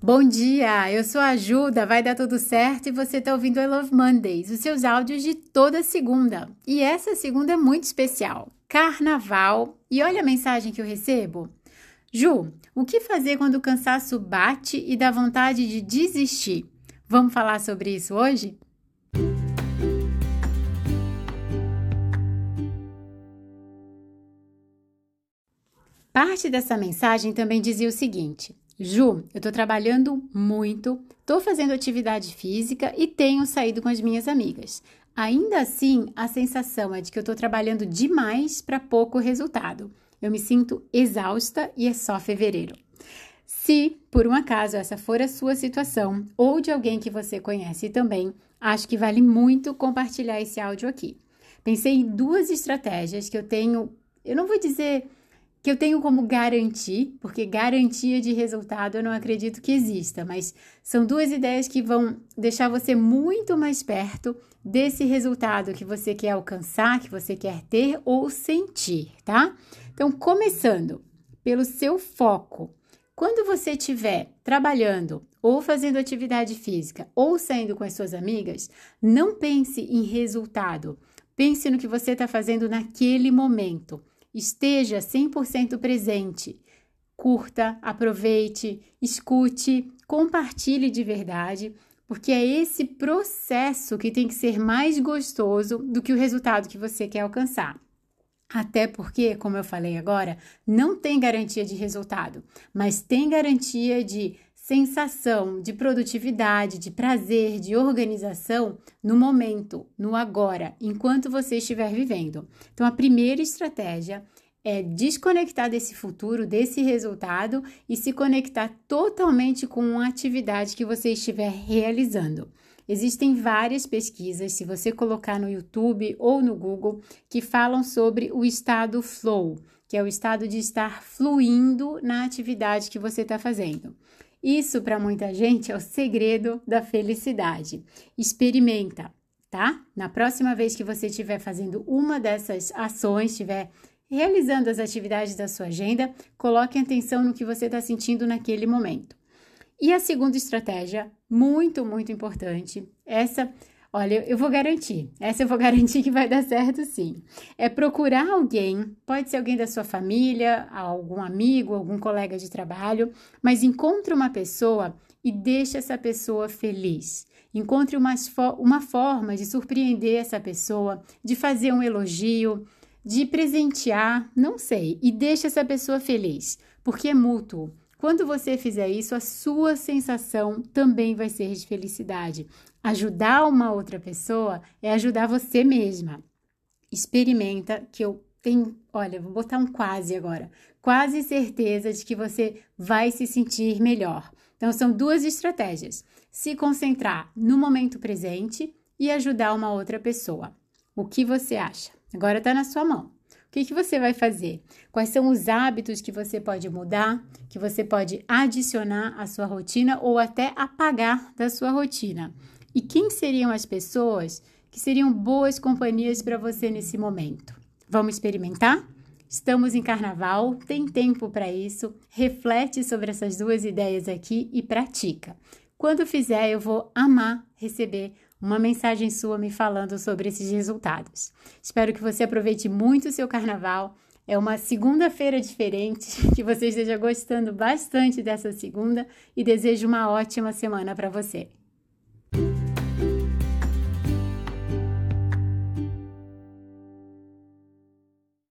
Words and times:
Bom 0.00 0.22
dia, 0.22 0.92
eu 0.92 1.02
sou 1.02 1.20
a 1.20 1.30
Ajuda, 1.30 1.84
vai 1.84 2.04
dar 2.04 2.14
tudo 2.14 2.38
certo 2.38 2.88
e 2.88 2.92
você 2.92 3.16
está 3.16 3.32
ouvindo 3.32 3.58
I 3.58 3.66
Love 3.66 3.92
Mondays, 3.92 4.48
os 4.48 4.60
seus 4.60 4.84
áudios 4.84 5.24
de 5.24 5.34
toda 5.34 5.82
segunda. 5.82 6.48
E 6.64 6.80
essa 6.80 7.16
segunda 7.16 7.54
é 7.54 7.56
muito 7.56 7.82
especial, 7.82 8.52
Carnaval. 8.68 9.76
E 9.90 10.00
olha 10.00 10.20
a 10.20 10.24
mensagem 10.24 10.72
que 10.72 10.80
eu 10.80 10.86
recebo. 10.86 11.50
Ju, 12.12 12.52
o 12.76 12.84
que 12.84 13.00
fazer 13.00 13.38
quando 13.38 13.56
o 13.56 13.60
cansaço 13.60 14.20
bate 14.20 14.82
e 14.86 14.96
dá 14.96 15.10
vontade 15.10 15.66
de 15.66 15.80
desistir? 15.80 16.64
Vamos 17.08 17.34
falar 17.34 17.58
sobre 17.58 17.96
isso 17.96 18.14
hoje? 18.14 18.56
Parte 26.12 26.48
dessa 26.48 26.76
mensagem 26.76 27.32
também 27.32 27.60
dizia 27.60 27.88
o 27.88 27.92
seguinte: 27.92 28.54
Ju, 28.80 29.24
eu 29.34 29.40
tô 29.40 29.50
trabalhando 29.50 30.22
muito, 30.32 31.00
tô 31.26 31.40
fazendo 31.40 31.72
atividade 31.72 32.32
física 32.32 32.94
e 32.96 33.08
tenho 33.08 33.44
saído 33.44 33.82
com 33.82 33.88
as 33.88 34.00
minhas 34.00 34.28
amigas. 34.28 34.84
Ainda 35.16 35.60
assim, 35.60 36.06
a 36.14 36.28
sensação 36.28 36.94
é 36.94 37.00
de 37.00 37.10
que 37.10 37.18
eu 37.18 37.24
tô 37.24 37.34
trabalhando 37.34 37.84
demais 37.84 38.62
para 38.62 38.78
pouco 38.78 39.18
resultado. 39.18 39.90
Eu 40.22 40.30
me 40.30 40.38
sinto 40.38 40.80
exausta 40.92 41.72
e 41.76 41.88
é 41.88 41.92
só 41.92 42.20
fevereiro. 42.20 42.76
Se, 43.44 43.96
por 44.12 44.28
um 44.28 44.32
acaso, 44.32 44.76
essa 44.76 44.96
for 44.96 45.20
a 45.20 45.26
sua 45.26 45.56
situação 45.56 46.24
ou 46.36 46.60
de 46.60 46.70
alguém 46.70 47.00
que 47.00 47.10
você 47.10 47.40
conhece 47.40 47.88
também, 47.88 48.32
acho 48.60 48.86
que 48.86 48.96
vale 48.96 49.20
muito 49.20 49.74
compartilhar 49.74 50.40
esse 50.40 50.60
áudio 50.60 50.88
aqui. 50.88 51.16
Pensei 51.64 51.94
em 51.94 52.06
duas 52.06 52.48
estratégias 52.48 53.28
que 53.28 53.36
eu 53.36 53.42
tenho, 53.42 53.92
eu 54.24 54.36
não 54.36 54.46
vou 54.46 54.60
dizer 54.60 55.10
que 55.68 55.72
eu 55.72 55.76
tenho 55.76 56.00
como 56.00 56.22
garantir, 56.22 57.14
porque 57.20 57.44
garantia 57.44 58.22
de 58.22 58.32
resultado 58.32 58.96
eu 58.96 59.02
não 59.02 59.12
acredito 59.12 59.60
que 59.60 59.72
exista, 59.72 60.24
mas 60.24 60.54
são 60.82 61.04
duas 61.04 61.30
ideias 61.30 61.68
que 61.68 61.82
vão 61.82 62.16
deixar 62.34 62.70
você 62.70 62.94
muito 62.94 63.54
mais 63.54 63.82
perto 63.82 64.34
desse 64.64 65.04
resultado 65.04 65.74
que 65.74 65.84
você 65.84 66.14
quer 66.14 66.30
alcançar, 66.30 67.00
que 67.00 67.10
você 67.10 67.36
quer 67.36 67.60
ter 67.68 68.00
ou 68.06 68.30
sentir, 68.30 69.12
tá? 69.26 69.54
Então, 69.92 70.10
começando 70.10 71.04
pelo 71.44 71.66
seu 71.66 71.98
foco. 71.98 72.74
Quando 73.14 73.44
você 73.44 73.72
estiver 73.72 74.32
trabalhando 74.42 75.22
ou 75.42 75.60
fazendo 75.60 75.98
atividade 75.98 76.54
física 76.54 77.10
ou 77.14 77.38
saindo 77.38 77.76
com 77.76 77.84
as 77.84 77.92
suas 77.92 78.14
amigas, 78.14 78.70
não 79.02 79.34
pense 79.34 79.82
em 79.82 80.04
resultado. 80.04 80.98
Pense 81.36 81.68
no 81.68 81.76
que 81.76 81.86
você 81.86 82.12
está 82.12 82.26
fazendo 82.26 82.70
naquele 82.70 83.30
momento. 83.30 84.02
Esteja 84.38 84.98
100% 84.98 85.78
presente. 85.78 86.60
Curta, 87.16 87.76
aproveite, 87.82 88.80
escute, 89.02 89.90
compartilhe 90.06 90.92
de 90.92 91.02
verdade, 91.02 91.74
porque 92.06 92.30
é 92.30 92.46
esse 92.46 92.84
processo 92.84 93.98
que 93.98 94.12
tem 94.12 94.28
que 94.28 94.34
ser 94.34 94.56
mais 94.56 95.00
gostoso 95.00 95.78
do 95.78 96.00
que 96.00 96.12
o 96.12 96.16
resultado 96.16 96.68
que 96.68 96.78
você 96.78 97.08
quer 97.08 97.20
alcançar. 97.22 97.80
Até 98.48 98.86
porque, 98.86 99.34
como 99.34 99.56
eu 99.56 99.64
falei 99.64 99.98
agora, 99.98 100.38
não 100.64 100.94
tem 100.96 101.18
garantia 101.18 101.64
de 101.64 101.74
resultado, 101.74 102.44
mas 102.72 103.02
tem 103.02 103.28
garantia 103.28 104.04
de 104.04 104.36
sensação 104.68 105.62
de 105.62 105.72
produtividade, 105.72 106.78
de 106.78 106.90
prazer, 106.90 107.58
de 107.58 107.74
organização 107.74 108.76
no 109.02 109.16
momento, 109.16 109.86
no 109.96 110.14
agora, 110.14 110.76
enquanto 110.78 111.30
você 111.30 111.56
estiver 111.56 111.90
vivendo. 111.90 112.46
Então, 112.74 112.86
a 112.86 112.92
primeira 112.92 113.40
estratégia 113.40 114.22
é 114.62 114.82
desconectar 114.82 115.70
desse 115.70 115.94
futuro, 115.94 116.46
desse 116.46 116.82
resultado 116.82 117.64
e 117.88 117.96
se 117.96 118.12
conectar 118.12 118.70
totalmente 118.86 119.66
com 119.66 120.00
a 120.00 120.06
atividade 120.06 120.76
que 120.76 120.84
você 120.84 121.12
estiver 121.12 121.50
realizando. 121.50 122.50
Existem 122.86 123.36
várias 123.36 123.86
pesquisas, 123.86 124.52
se 124.52 124.66
você 124.66 124.92
colocar 124.92 125.40
no 125.40 125.48
YouTube 125.48 126.14
ou 126.18 126.42
no 126.42 126.54
Google, 126.54 127.00
que 127.26 127.40
falam 127.40 127.82
sobre 127.82 128.30
o 128.34 128.44
estado 128.44 129.00
flow, 129.00 129.56
que 129.88 129.96
é 129.96 130.02
o 130.02 130.06
estado 130.06 130.46
de 130.46 130.58
estar 130.58 131.02
fluindo 131.02 131.98
na 132.02 132.26
atividade 132.26 132.90
que 132.90 132.98
você 132.98 133.22
está 133.22 133.38
fazendo. 133.38 133.96
Isso 134.42 134.82
para 134.82 134.98
muita 134.98 135.34
gente 135.34 135.72
é 135.72 135.76
o 135.76 135.80
segredo 135.80 136.62
da 136.66 136.82
felicidade. 136.82 137.84
Experimenta, 138.16 139.12
tá? 139.50 139.84
Na 139.96 140.08
próxima 140.08 140.54
vez 140.54 140.76
que 140.76 140.84
você 140.84 141.08
estiver 141.08 141.38
fazendo 141.38 141.82
uma 141.86 142.20
dessas 142.20 142.72
ações, 142.74 143.32
estiver 143.32 143.70
realizando 144.10 144.70
as 144.70 144.78
atividades 144.78 145.34
da 145.34 145.48
sua 145.48 145.66
agenda, 145.66 146.12
coloque 146.36 146.78
atenção 146.78 147.22
no 147.22 147.34
que 147.34 147.44
você 147.44 147.66
está 147.66 147.80
sentindo 147.80 148.26
naquele 148.26 148.66
momento. 148.66 149.16
E 149.80 149.92
a 149.92 150.00
segunda 150.00 150.36
estratégia, 150.36 151.10
muito, 151.30 151.84
muito 151.84 152.10
importante, 152.10 152.88
essa 153.06 153.52
Olha, 153.90 154.22
eu 154.28 154.36
vou 154.36 154.50
garantir, 154.50 155.10
essa 155.18 155.42
eu 155.42 155.48
vou 155.48 155.56
garantir 155.58 156.02
que 156.02 156.10
vai 156.10 156.28
dar 156.28 156.42
certo 156.42 156.84
sim. 156.84 157.22
É 157.56 157.68
procurar 157.70 158.28
alguém, 158.28 158.94
pode 159.06 159.30
ser 159.30 159.38
alguém 159.38 159.56
da 159.56 159.66
sua 159.66 159.82
família, 159.82 160.68
algum 160.70 161.22
amigo, 161.22 161.74
algum 161.74 161.98
colega 161.98 162.36
de 162.36 162.50
trabalho, 162.50 163.10
mas 163.42 163.62
encontre 163.62 164.12
uma 164.12 164.28
pessoa 164.28 164.94
e 165.24 165.32
deixe 165.32 165.78
essa 165.78 165.96
pessoa 165.96 166.48
feliz. 166.50 167.26
Encontre 167.54 167.96
uma, 167.96 168.14
uma 168.58 168.80
forma 168.82 169.34
de 169.34 169.46
surpreender 169.46 170.20
essa 170.20 170.38
pessoa, 170.38 171.02
de 171.24 171.34
fazer 171.34 171.72
um 171.72 171.82
elogio, 171.82 172.66
de 173.02 173.24
presentear, 173.24 174.30
não 174.36 174.58
sei, 174.58 174.98
e 175.02 175.10
deixe 175.10 175.46
essa 175.46 175.64
pessoa 175.64 175.98
feliz, 175.98 176.58
porque 176.84 177.08
é 177.08 177.14
mútuo. 177.14 177.72
Quando 177.98 178.24
você 178.24 178.56
fizer 178.56 178.88
isso, 178.88 179.12
a 179.12 179.20
sua 179.20 179.74
sensação 179.74 180.62
também 180.62 181.16
vai 181.16 181.28
ser 181.28 181.52
de 181.52 181.66
felicidade. 181.66 182.46
Ajudar 182.80 183.44
uma 183.44 183.72
outra 183.72 183.98
pessoa 183.98 184.62
é 184.80 184.92
ajudar 184.92 185.26
você 185.26 185.64
mesma. 185.64 186.22
Experimenta 186.92 187.86
que 187.90 188.04
eu 188.04 188.24
tenho, 188.40 188.78
olha, 188.92 189.20
vou 189.20 189.32
botar 189.32 189.58
um 189.58 189.66
quase 189.66 190.14
agora. 190.14 190.48
Quase 190.80 191.24
certeza 191.24 191.92
de 191.92 192.04
que 192.04 192.14
você 192.14 192.62
vai 192.78 193.10
se 193.10 193.26
sentir 193.26 193.82
melhor. 193.82 194.30
Então 194.56 194.72
são 194.72 194.92
duas 194.92 195.24
estratégias: 195.24 196.04
se 196.30 196.54
concentrar 196.54 197.32
no 197.34 197.58
momento 197.58 197.98
presente 197.98 198.72
e 198.96 199.10
ajudar 199.10 199.52
uma 199.54 199.72
outra 199.72 199.98
pessoa. 199.98 200.56
O 200.94 201.04
que 201.04 201.24
você 201.24 201.56
acha? 201.56 201.90
Agora 202.14 202.38
está 202.38 202.54
na 202.54 202.62
sua 202.62 202.84
mão. 202.84 203.17
O 203.48 203.50
que, 203.50 203.64
que 203.64 203.72
você 203.72 203.98
vai 203.98 204.12
fazer? 204.12 204.62
Quais 204.92 205.08
são 205.08 205.28
os 205.28 205.48
hábitos 205.48 206.02
que 206.02 206.12
você 206.12 206.38
pode 206.38 206.68
mudar, 206.68 207.24
que 207.48 207.58
você 207.58 207.82
pode 207.82 208.22
adicionar 208.28 209.14
à 209.18 209.26
sua 209.26 209.46
rotina 209.46 209.98
ou 210.02 210.18
até 210.18 210.52
apagar 210.54 211.32
da 211.34 211.48
sua 211.48 211.70
rotina? 211.70 212.34
E 212.74 212.82
quem 212.82 213.08
seriam 213.08 213.50
as 213.50 213.64
pessoas 213.64 214.42
que 214.70 214.78
seriam 214.78 215.10
boas 215.10 215.58
companhias 215.58 216.20
para 216.20 216.36
você 216.36 216.68
nesse 216.68 216.98
momento? 216.98 217.54
Vamos 217.88 218.16
experimentar? 218.16 218.86
Estamos 219.26 219.74
em 219.74 219.82
carnaval, 219.82 220.54
tem 220.54 220.84
tempo 220.84 221.30
para 221.30 221.50
isso. 221.50 221.94
Reflete 222.10 222.84
sobre 222.84 223.10
essas 223.10 223.38
duas 223.38 223.64
ideias 223.64 224.08
aqui 224.08 224.50
e 224.52 224.62
pratica. 224.62 225.34
Quando 225.78 226.04
fizer, 226.04 226.50
eu 226.50 226.60
vou 226.60 226.92
amar 226.94 227.46
receber 227.56 228.12
uma 228.40 228.58
mensagem 228.58 229.10
sua 229.10 229.38
me 229.38 229.50
falando 229.50 229.98
sobre 229.98 230.28
esses 230.28 230.50
resultados. 230.50 231.32
Espero 231.62 231.92
que 231.92 232.02
você 232.02 232.24
aproveite 232.24 232.68
muito 232.68 233.08
o 233.08 233.12
seu 233.12 233.26
carnaval. 233.26 233.96
É 234.26 234.36
uma 234.36 234.58
segunda-feira 234.58 235.40
diferente, 235.40 236.28
que 236.36 236.44
você 236.44 236.68
esteja 236.68 236.96
gostando 236.96 237.52
bastante 237.52 238.22
dessa 238.22 238.52
segunda 238.52 239.06
e 239.36 239.42
desejo 239.42 239.88
uma 239.88 240.10
ótima 240.10 240.52
semana 240.52 240.94
para 240.94 241.08
você. 241.08 241.48